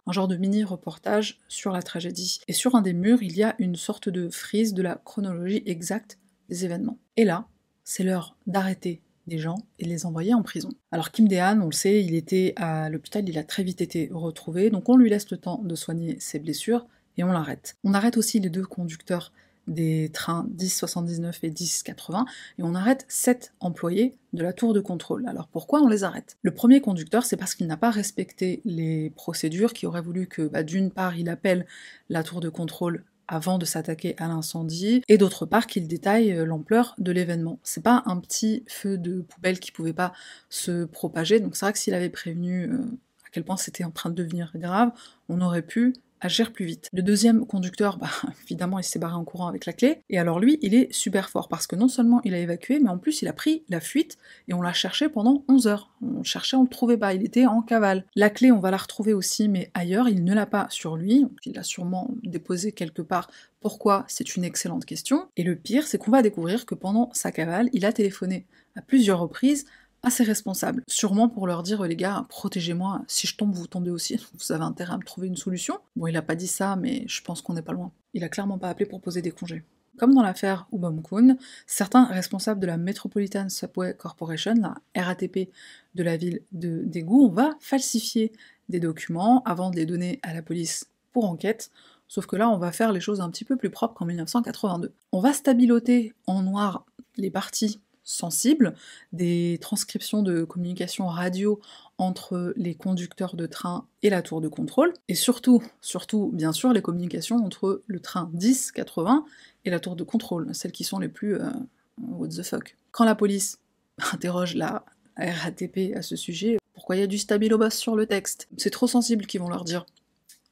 [0.07, 2.41] un genre de mini-reportage sur la tragédie.
[2.49, 5.63] Et sur un des murs, il y a une sorte de frise de la chronologie
[5.67, 6.99] exacte des événements.
[7.19, 7.47] Et là,
[7.85, 10.71] c'est l'heure d'arrêter des gens et de les envoyer en prison.
[10.91, 14.09] Alors Kim Dehan, on le sait, il était à l'hôpital, il a très vite été
[14.11, 16.87] retrouvé, donc on lui laisse le temps de soigner ses blessures,
[17.19, 17.77] et on l'arrête.
[17.85, 19.33] On arrête aussi les deux conducteurs
[19.69, 22.25] des trains 1079 et 1080
[22.59, 25.27] et on arrête 7 employés de la tour de contrôle.
[25.29, 26.37] Alors pourquoi on les arrête?
[26.43, 30.43] Le premier conducteur, c'est parce qu'il n'a pas respecté les procédures, qui auraient voulu que
[30.43, 31.67] bah, d'une part il appelle
[32.09, 36.47] la tour de contrôle avant de s'attaquer à l'incendie, et d'autre part qu'il détaille euh,
[36.47, 37.61] l'ampleur de l'événement.
[37.63, 40.15] C'est pas un petit feu de poubelle qui pouvait pas
[40.49, 42.79] se propager, donc c'est vrai que s'il avait prévenu euh,
[43.27, 44.93] à quel point c'était en train de devenir grave,
[45.29, 46.89] on aurait pu agir plus vite.
[46.93, 48.11] Le deuxième conducteur, bah,
[48.45, 51.31] évidemment, il s'est barré en courant avec la clé, et alors lui, il est super
[51.31, 53.81] fort, parce que non seulement il a évacué, mais en plus il a pris la
[53.81, 54.17] fuite,
[54.49, 55.91] et on l'a cherché pendant 11 heures.
[56.03, 58.05] On cherchait, on le trouvait pas, il était en cavale.
[58.15, 61.27] La clé, on va la retrouver aussi, mais ailleurs, il ne l'a pas sur lui,
[61.45, 63.31] il l'a sûrement déposée quelque part.
[63.61, 64.05] Pourquoi?
[64.09, 65.29] C'est une excellente question.
[65.37, 68.83] Et le pire, c'est qu'on va découvrir que pendant sa cavale, il a téléphoné à
[68.83, 69.67] plusieurs reprises
[70.03, 70.83] assez responsables.
[70.87, 74.65] Sûrement pour leur dire, les gars, protégez-moi, si je tombe, vous tombez aussi, vous avez
[74.65, 75.79] intérêt à me trouver une solution.
[75.97, 77.93] Bon, il a pas dit ça, mais je pense qu'on n'est pas loin.
[78.15, 79.65] Il a clairement pas appelé pour poser des congés.
[79.99, 84.55] Comme dans l'affaire Ubamkun, certains responsables de la Metropolitan Subway Corporation,
[84.95, 85.51] la RATP
[85.97, 88.33] de la ville de Daegu, on va falsifier
[88.69, 91.73] des documents avant de les donner à la police pour enquête,
[92.07, 94.93] sauf que là on va faire les choses un petit peu plus propres qu'en 1982.
[95.11, 96.85] On va stabiloter en noir
[97.17, 98.75] les parties sensibles,
[99.13, 101.61] des transcriptions de communication radio
[101.99, 106.73] entre les conducteurs de train et la tour de contrôle, et surtout, surtout, bien sûr,
[106.73, 109.25] les communications entre le train 10-80
[109.67, 111.51] et la tour de contrôle, celles qui sont les plus euh,
[111.99, 112.77] what the fuck.
[112.93, 113.59] Quand la police
[114.13, 114.87] interroge la
[115.19, 118.49] RATP à ce sujet, pourquoi il y a du stabilo bass sur le texte?
[118.57, 119.85] C'est trop sensible qu'ils vont leur dire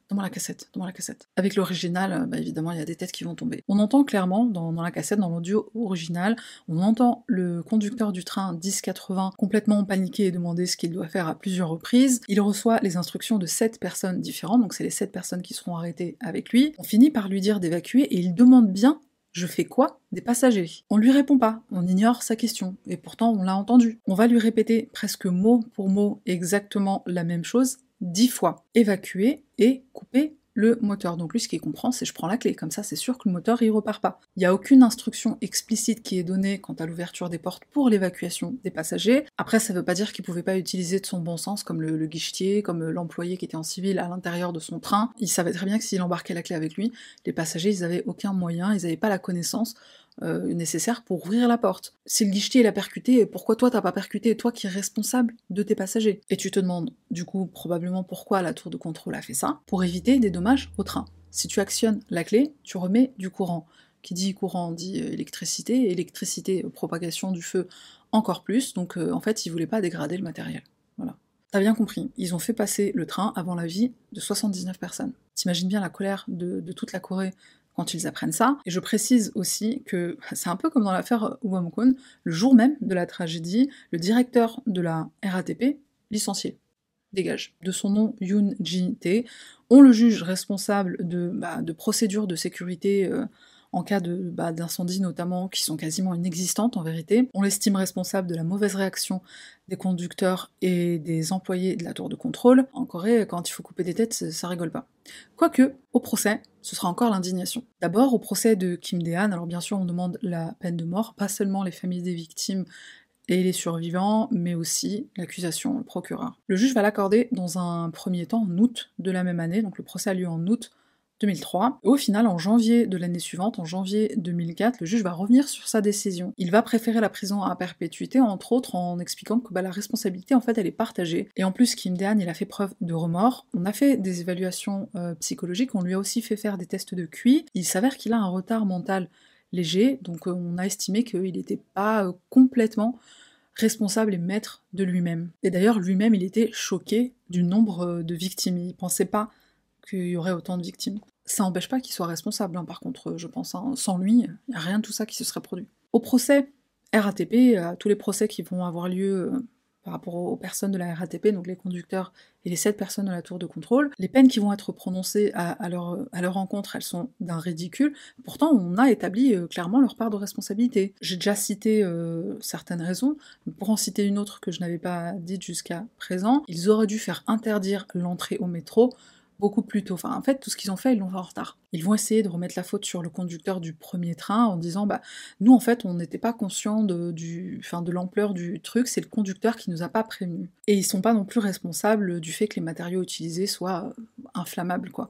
[0.09, 1.27] dans la cassette, dans la cassette.
[1.35, 3.63] Avec l'original, euh, bah, évidemment, il y a des têtes qui vont tomber.
[3.67, 6.35] On entend clairement dans, la cassette, dans l'audio original,
[6.67, 11.27] on entend le conducteur du train 1080 complètement paniqué et demander ce qu'il doit faire
[11.27, 12.21] à plusieurs reprises.
[12.27, 15.75] Il reçoit les instructions de sept personnes différentes, donc c'est les sept personnes qui seront
[15.75, 16.73] arrêtées avec lui.
[16.77, 18.99] On finit par lui dire d'évacuer et il demande bien
[19.37, 20.83] je fais quoi des passagers?
[20.89, 23.99] On lui répond pas, on ignore sa question, et pourtant on l'a entendu.
[24.07, 28.65] On va lui répéter presque mot pour mot exactement la même chose dix fois.
[28.75, 31.17] Évacuer et couper le moteur.
[31.17, 32.55] Donc lui, ce qu'il comprend, c'est je prends la clé.
[32.55, 34.19] Comme ça, c'est sûr que le moteur, il repart pas.
[34.35, 37.89] Il n'y a aucune instruction explicite qui est donnée quant à l'ouverture des portes pour
[37.89, 39.25] l'évacuation des passagers.
[39.37, 41.95] Après, ça veut pas dire qu'il pouvait pas utiliser de son bon sens, comme le,
[41.95, 45.11] le guichetier, comme l'employé qui était en civil à l'intérieur de son train.
[45.19, 46.91] Il savait très bien que s'il embarquait la clé avec lui,
[47.27, 49.75] les passagers, ils avaient aucun moyen, ils n'avaient pas la connaissance
[50.23, 50.65] euh,
[51.05, 51.95] pour ouvrir la porte.
[52.05, 55.63] Si le guichetier l'a percuté, pourquoi toi t'as pas percuté, toi qui es responsable de
[55.63, 59.21] tes passagers Et tu te demandes, du coup, probablement pourquoi la tour de contrôle a
[59.21, 61.05] fait ça, pour éviter des dommages au train.
[61.31, 63.67] Si tu actionnes la clé, tu remets du courant.
[64.01, 67.67] Qui dit courant dit euh, électricité, électricité, euh, propagation du feu
[68.11, 70.63] encore plus, donc en fait ils voulaient pas dégrader le matériel.
[70.97, 71.17] Voilà.
[71.51, 75.11] T'as bien compris, ils ont fait passer le train avant la vie de 79 personnes.
[75.35, 77.33] T'imagines bien la colère de toute la Corée
[77.77, 78.57] quand ils apprennent ça.
[78.65, 82.75] Et je précise aussi que c'est un peu comme dans l'affaire Wamkon, le jour même
[82.81, 85.77] de la tragédie, le directeur de la RATP,
[86.09, 86.57] licencié,
[87.13, 87.55] dégage.
[87.61, 89.25] De son nom, Yoon Ji-tae,
[89.69, 93.25] on le juge responsable de, bah, de procédures de sécurité euh,
[93.71, 97.29] en cas bah, d'incendie notamment, qui sont quasiment inexistantes en vérité.
[97.35, 99.21] On l'estime responsable de la mauvaise réaction
[99.67, 102.65] des conducteurs et des employés de la tour de contrôle.
[102.73, 104.87] En Corée, quand il faut couper des têtes, ça rigole pas.
[105.35, 107.63] Quoique, au procès, ce sera encore l'indignation.
[107.79, 111.13] D'abord, au procès de Kim Dae-han, alors bien sûr on demande la peine de mort,
[111.15, 112.65] pas seulement les familles des victimes
[113.29, 116.37] et les survivants, mais aussi l'accusation, le procureur.
[116.47, 119.77] Le juge va l'accorder dans un premier temps en août de la même année, donc
[119.77, 120.71] le procès a lieu en août
[121.19, 121.79] 2003.
[121.83, 125.67] Au final, en janvier de l'année suivante, en janvier 2004, le juge va revenir sur
[125.67, 126.33] sa décision.
[126.37, 130.35] Il va préférer la prison à perpétuité, entre autres en expliquant que bah, la responsabilité,
[130.35, 131.29] en fait, elle est partagée.
[131.35, 133.47] Et en plus, Kim Dehan, il a fait preuve de remords.
[133.55, 136.93] On a fait des évaluations euh, psychologiques, on lui a aussi fait faire des tests
[136.93, 137.45] de QI.
[137.53, 139.09] Il s'avère qu'il a un retard mental
[139.53, 142.99] léger, donc euh, on a estimé qu'il n'était pas euh, complètement
[143.55, 145.31] responsable et maître de lui-même.
[145.41, 148.59] Et d'ailleurs, lui-même, il était choqué du nombre de victimes.
[148.59, 149.31] Il pensait pas
[149.89, 150.99] qu'il y aurait autant de victimes.
[151.25, 153.55] Ça n'empêche pas qu'il soit responsable, hein, par contre, je pense.
[153.55, 153.73] Hein.
[153.75, 155.67] Sans lui, il n'y a rien de tout ça qui se serait produit.
[155.93, 156.49] Au procès
[156.93, 159.47] RATP, à tous les procès qui vont avoir lieu euh,
[159.83, 162.11] par rapport aux personnes de la RATP, donc les conducteurs
[162.43, 165.31] et les sept personnes de la tour de contrôle, les peines qui vont être prononcées
[165.33, 167.93] à, leur, encontre, elles sont d'un ridicule.
[168.25, 170.93] Pourtant, on a établi euh, clairement leur part de responsabilité.
[170.99, 173.15] J'ai déjà cité euh, certaines raisons,
[173.59, 176.99] pour en citer une autre que je n'avais pas dite jusqu'à présent, ils auraient dû
[176.99, 178.93] faire interdire l'entrée au métro
[179.39, 179.97] beaucoup plus tôt.
[180.03, 181.57] En fait, tout ce qu'ils ont fait, ils l'ont fait en retard.
[181.71, 184.87] Ils vont essayer de remettre la faute sur le conducteur du premier train en disant,
[184.87, 185.01] bah,
[185.39, 187.13] nous, en fait, on n'était pas conscients de,
[187.91, 190.49] l'ampleur du truc, c'est le conducteur qui nous a pas prévenus.
[190.67, 193.93] Et ils sont pas non plus responsables du fait que les matériaux utilisés soient
[194.33, 195.09] inflammables, quoi.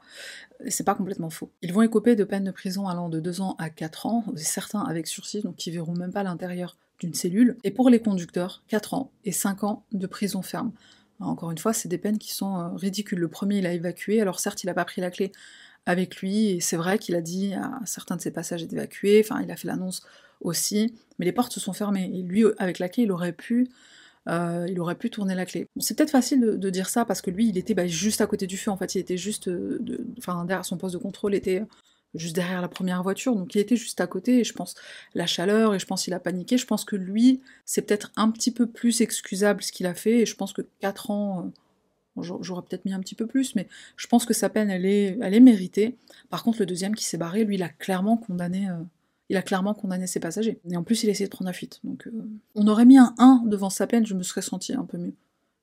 [0.67, 1.51] C'est pas complètement faux.
[1.61, 4.81] Ils vont écoper de peines de prison allant de 2 ans à 4 ans, certains
[4.81, 7.57] avec sursis, donc qui verront même pas l'intérieur d'une cellule.
[7.63, 10.71] Et pour les conducteurs, 4 ans et 5 ans de prison ferme.
[11.19, 13.19] Encore une fois, c'est des peines qui sont euh, ridicules.
[13.19, 15.31] Le premier, il a évacué, alors certes, il n'a pas pris la clé
[15.85, 19.41] avec lui, et c'est vrai qu'il a dit à certains de ses passages d'évacuer, enfin,
[19.41, 20.01] il a fait l'annonce
[20.41, 23.69] aussi, mais les portes se sont fermées, et lui, avec la clé, il aurait pu...
[24.29, 25.69] Euh, il aurait pu tourner la clé.
[25.79, 28.45] c'est peut-être facile de, dire ça parce que lui, il était bah, juste à côté
[28.45, 28.69] du feu.
[28.69, 29.79] En fait, il était juste, euh,
[30.17, 31.63] enfin derrière son poste de contrôle était
[32.15, 34.75] juste derrière la première voiture, donc il était juste à côté, et je pense
[35.13, 38.31] la chaleur, et je pense qu'il a paniqué, je pense que lui, c'est peut-être un
[38.31, 41.51] petit peu plus excusable ce qu'il a fait, et je pense que 4 ans,
[42.17, 44.85] euh, j'aurais peut-être mis un petit peu plus, mais je pense que sa peine, elle
[44.85, 45.97] est, elle est méritée.
[46.29, 48.69] Par contre, le deuxième qui s'est barré, lui, il a clairement condamné...
[48.69, 48.75] Euh,
[49.29, 50.59] il a clairement condamné ses passagers.
[50.69, 51.81] Et en plus, il a essayé de prendre la fuite.
[51.83, 54.85] Donc, euh, on aurait mis un 1 devant sa peine, je me serais senti un
[54.85, 55.13] peu mieux.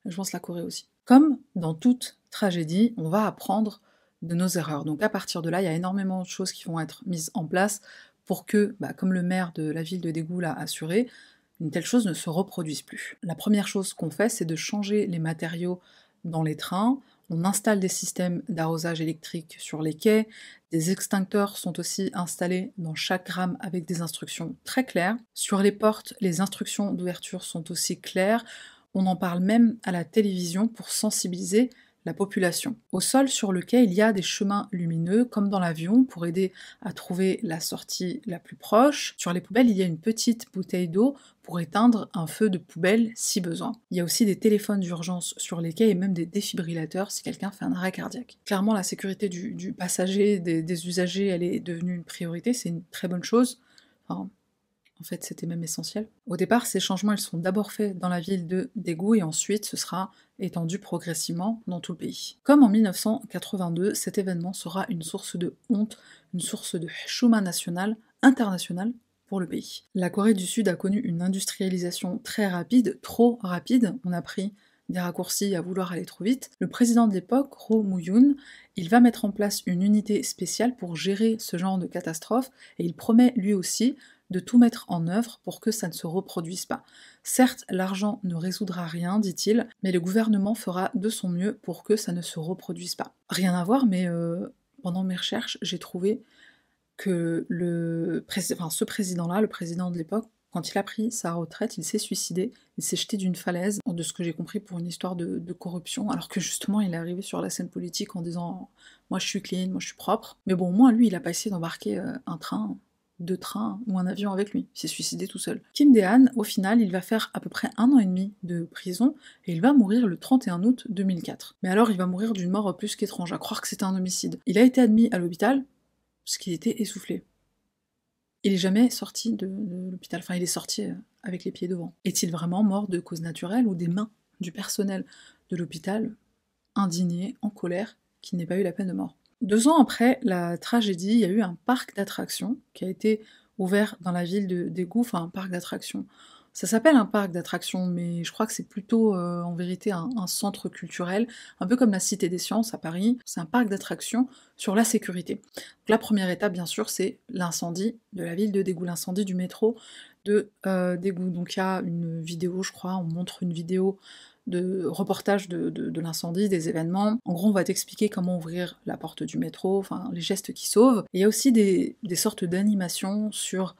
[0.04, 0.86] je pense la Corée aussi.
[1.06, 3.80] Comme dans toute tragédie, on va apprendre
[4.24, 4.84] de nos erreurs.
[4.84, 7.30] Donc à partir de là, il y a énormément de choses qui vont être mises
[7.34, 7.80] en place
[8.24, 11.08] pour que, bah, comme le maire de la ville de Dégout l'a assuré,
[11.60, 13.16] une telle chose ne se reproduise plus.
[13.22, 15.80] La première chose qu'on fait, c'est de changer les matériaux
[16.24, 16.98] dans les trains.
[17.30, 20.28] On installe des systèmes d'arrosage électrique sur les quais,
[20.74, 25.16] des extincteurs sont aussi installés dans chaque rame avec des instructions très claires.
[25.32, 28.44] Sur les portes, les instructions d'ouverture sont aussi claires.
[28.92, 31.70] On en parle même à la télévision pour sensibiliser
[32.04, 32.76] la population.
[32.92, 36.26] Au sol sur le quai, il y a des chemins lumineux, comme dans l'avion, pour
[36.26, 39.14] aider à trouver la sortie la plus proche.
[39.16, 42.58] Sur les poubelles, il y a une petite bouteille d'eau pour éteindre un feu de
[42.58, 43.72] poubelle si besoin.
[43.90, 47.22] Il y a aussi des téléphones d'urgence sur les quais et même des défibrillateurs si
[47.22, 48.38] quelqu'un fait un arrêt cardiaque.
[48.44, 53.08] Clairement, la sécurité du, passager, des, usagers, elle est devenue une priorité, c'est une très
[53.08, 53.60] bonne chose.
[55.00, 56.08] En fait, c'était même essentiel.
[56.26, 59.64] Au départ, ces changements, ils sont d'abord faits dans la ville de Daegu et ensuite
[59.64, 62.36] ce sera étendu progressivement dans tout le pays.
[62.42, 65.98] Comme en 1982, cet événement sera une source de honte,
[66.32, 68.92] une source de chouma national, international
[69.26, 69.82] pour le pays.
[69.94, 73.96] La Corée du Sud a connu une industrialisation très rapide, trop rapide.
[74.04, 74.54] On a pris
[74.90, 76.50] des raccourcis à vouloir aller trop vite.
[76.58, 78.36] Le président de l'époque, Roh Moo-yoon,
[78.76, 82.84] il va mettre en place une unité spéciale pour gérer ce genre de catastrophe et
[82.84, 83.96] il promet lui aussi
[84.34, 86.82] de tout mettre en œuvre pour que ça ne se reproduise pas.
[87.22, 91.94] Certes, l'argent ne résoudra rien, dit-il, mais le gouvernement fera de son mieux pour que
[91.94, 93.14] ça ne se reproduise pas.
[93.28, 94.48] Rien à voir, mais euh,
[94.82, 96.20] pendant mes recherches, j'ai trouvé
[96.96, 101.98] que ce président-là, le président de l'époque, quand il a pris sa retraite, il s'est
[101.98, 105.38] suicidé, il s'est jeté d'une falaise, de ce que j'ai compris pour une histoire de,
[105.38, 108.70] de, corruption, alors que justement il est arrivé sur la scène politique en disant
[109.10, 110.38] moi je suis clean, moi je suis propre.
[110.46, 112.76] Mais bon, au moins lui il a pas essayé d'embarquer euh, un train
[113.20, 114.66] de train ou un avion avec lui.
[114.74, 115.62] Il s'est suicidé tout seul.
[115.72, 118.64] Kim Dehan, au final, il va faire à peu près un an et demi de
[118.64, 119.14] prison
[119.46, 121.56] et il va mourir le 31 août 2004.
[121.62, 124.40] Mais alors, il va mourir d'une mort plus qu'étrange, à croire que c'était un homicide.
[124.46, 125.64] Il a été admis à l'hôpital,
[126.24, 127.24] parce qu'il était essoufflé.
[128.42, 129.46] Il est jamais sorti de,
[129.90, 131.94] l'hôpital, enfin il est sorti euh, avec les pieds devant.
[132.04, 135.06] Est-il vraiment mort de cause naturelle ou des mains du personnel
[135.50, 136.14] de l'hôpital,
[136.74, 139.16] indigné, en colère, qui n'ait pas eu la peine de mort?
[139.44, 143.20] Deux ans après la tragédie, il y a eu un parc d'attractions qui a été
[143.58, 146.06] ouvert dans la ville de d'Égou, enfin un parc d'attractions
[146.54, 150.26] ça s'appelle un parc d'attractions, mais je crois que c'est plutôt euh, en vérité un,
[150.28, 151.26] centre culturel,
[151.58, 153.18] un peu comme la Cité des Sciences à Paris.
[153.24, 155.42] C'est un parc d'attractions sur la sécurité.
[155.88, 159.76] la première étape, bien sûr, c'est l'incendie de la ville de Dégout, l'incendie du métro
[160.24, 161.30] de euh, Dégout.
[161.30, 163.98] Donc il y a une vidéo, je crois, on montre une vidéo
[164.46, 167.18] de reportage de, l'incendie, des événements.
[167.24, 170.68] En gros, on va t'expliquer comment ouvrir la porte du métro, enfin les gestes qui
[170.68, 171.04] sauvent.
[171.12, 173.74] il y a aussi des, des sortes d'animations sur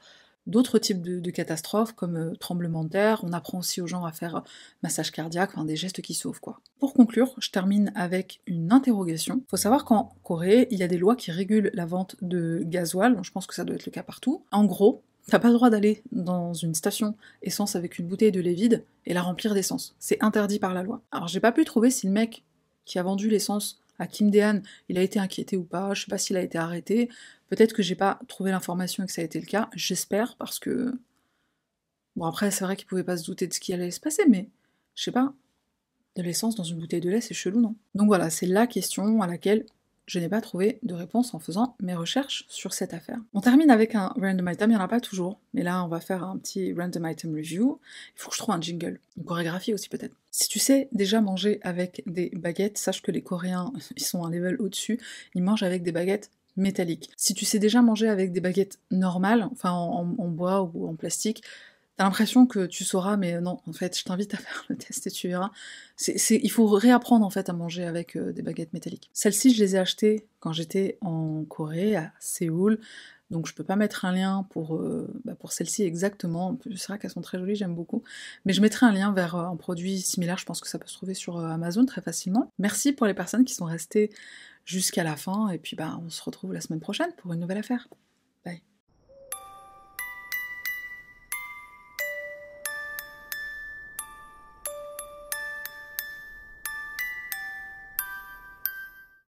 [0.47, 3.21] d'autres types de, catastrophes comme euh, tremblement de terre.
[3.23, 4.43] On apprend aussi aux gens à faire
[4.83, 6.59] massage cardiaque, enfin des gestes qui sauvent quoi.
[6.79, 9.41] Pour conclure, je termine avec une interrogation.
[9.45, 12.61] Il faut savoir qu'en Corée, il y a des lois qui régulent la vente de
[12.63, 13.17] gasoil.
[13.21, 14.43] Je pense que ça doit être le cas partout.
[14.51, 18.41] En gros, T'as pas le droit d'aller dans une station essence avec une bouteille de
[18.41, 19.95] lait vide et la remplir d'essence.
[19.99, 21.01] C'est interdit par la loi.
[21.11, 22.43] Alors j'ai pas pu trouver si le mec
[22.85, 26.09] qui a vendu l'essence à Kim Dehan, il a été inquiété ou pas, je sais
[26.09, 27.09] pas s'il a été arrêté,
[27.49, 30.59] Peut-être que j'ai pas trouvé l'information et que ça a été le cas, j'espère, parce
[30.59, 30.93] que.
[32.15, 34.23] Bon, après, c'est vrai qu'il pouvait pas se douter de ce qui allait se passer,
[34.27, 34.49] mais
[34.95, 35.33] je sais pas.
[36.15, 37.75] De l'essence dans une bouteille de lait, c'est chelou, non?
[37.93, 39.65] Donc voilà, c'est la question à laquelle
[40.05, 43.19] je n'ai pas trouvé de réponse en faisant mes recherches sur cette affaire.
[43.33, 45.87] On termine avec un random item, il n'y en a pas toujours, mais là on
[45.87, 47.79] va faire un petit random item review.
[48.15, 50.15] Il faut que je trouve un jingle, une chorégraphie aussi peut-être.
[50.31, 54.29] Si tu sais déjà manger avec des baguettes, sache que les Coréens, ils sont un
[54.29, 54.99] level au-dessus,
[55.33, 57.09] ils mangent avec des baguettes métallique.
[57.17, 61.43] Si tu sais déjà manger avec des baguettes normales, enfin en, bois ou en plastique,
[61.97, 65.07] t'as l'impression que tu sauras, mais non, en fait, je t'invite à faire le test
[65.07, 65.51] et tu verras.
[66.07, 69.09] il faut réapprendre en fait à manger avec euh, des baguettes métalliques.
[69.13, 72.79] Celles-ci, je les ai achetées quand j'étais en Corée, à Séoul.
[73.31, 76.59] Donc je peux pas mettre un lien pour, euh, bah, pour celles-ci exactement.
[76.75, 78.03] C'est vrai qu'elles sont très jolies, j'aime beaucoup.
[78.45, 80.87] Mais je mettrai un lien vers euh, un produit similaire, je pense que ça peut
[80.87, 82.51] se trouver sur Amazon très facilement.
[82.59, 84.11] Merci pour les personnes qui sont restées
[84.63, 85.49] jusqu'à la fin.
[85.49, 87.87] Et puis bah, on se retrouve la semaine prochaine pour une nouvelle affaire.
[88.43, 88.61] Bye.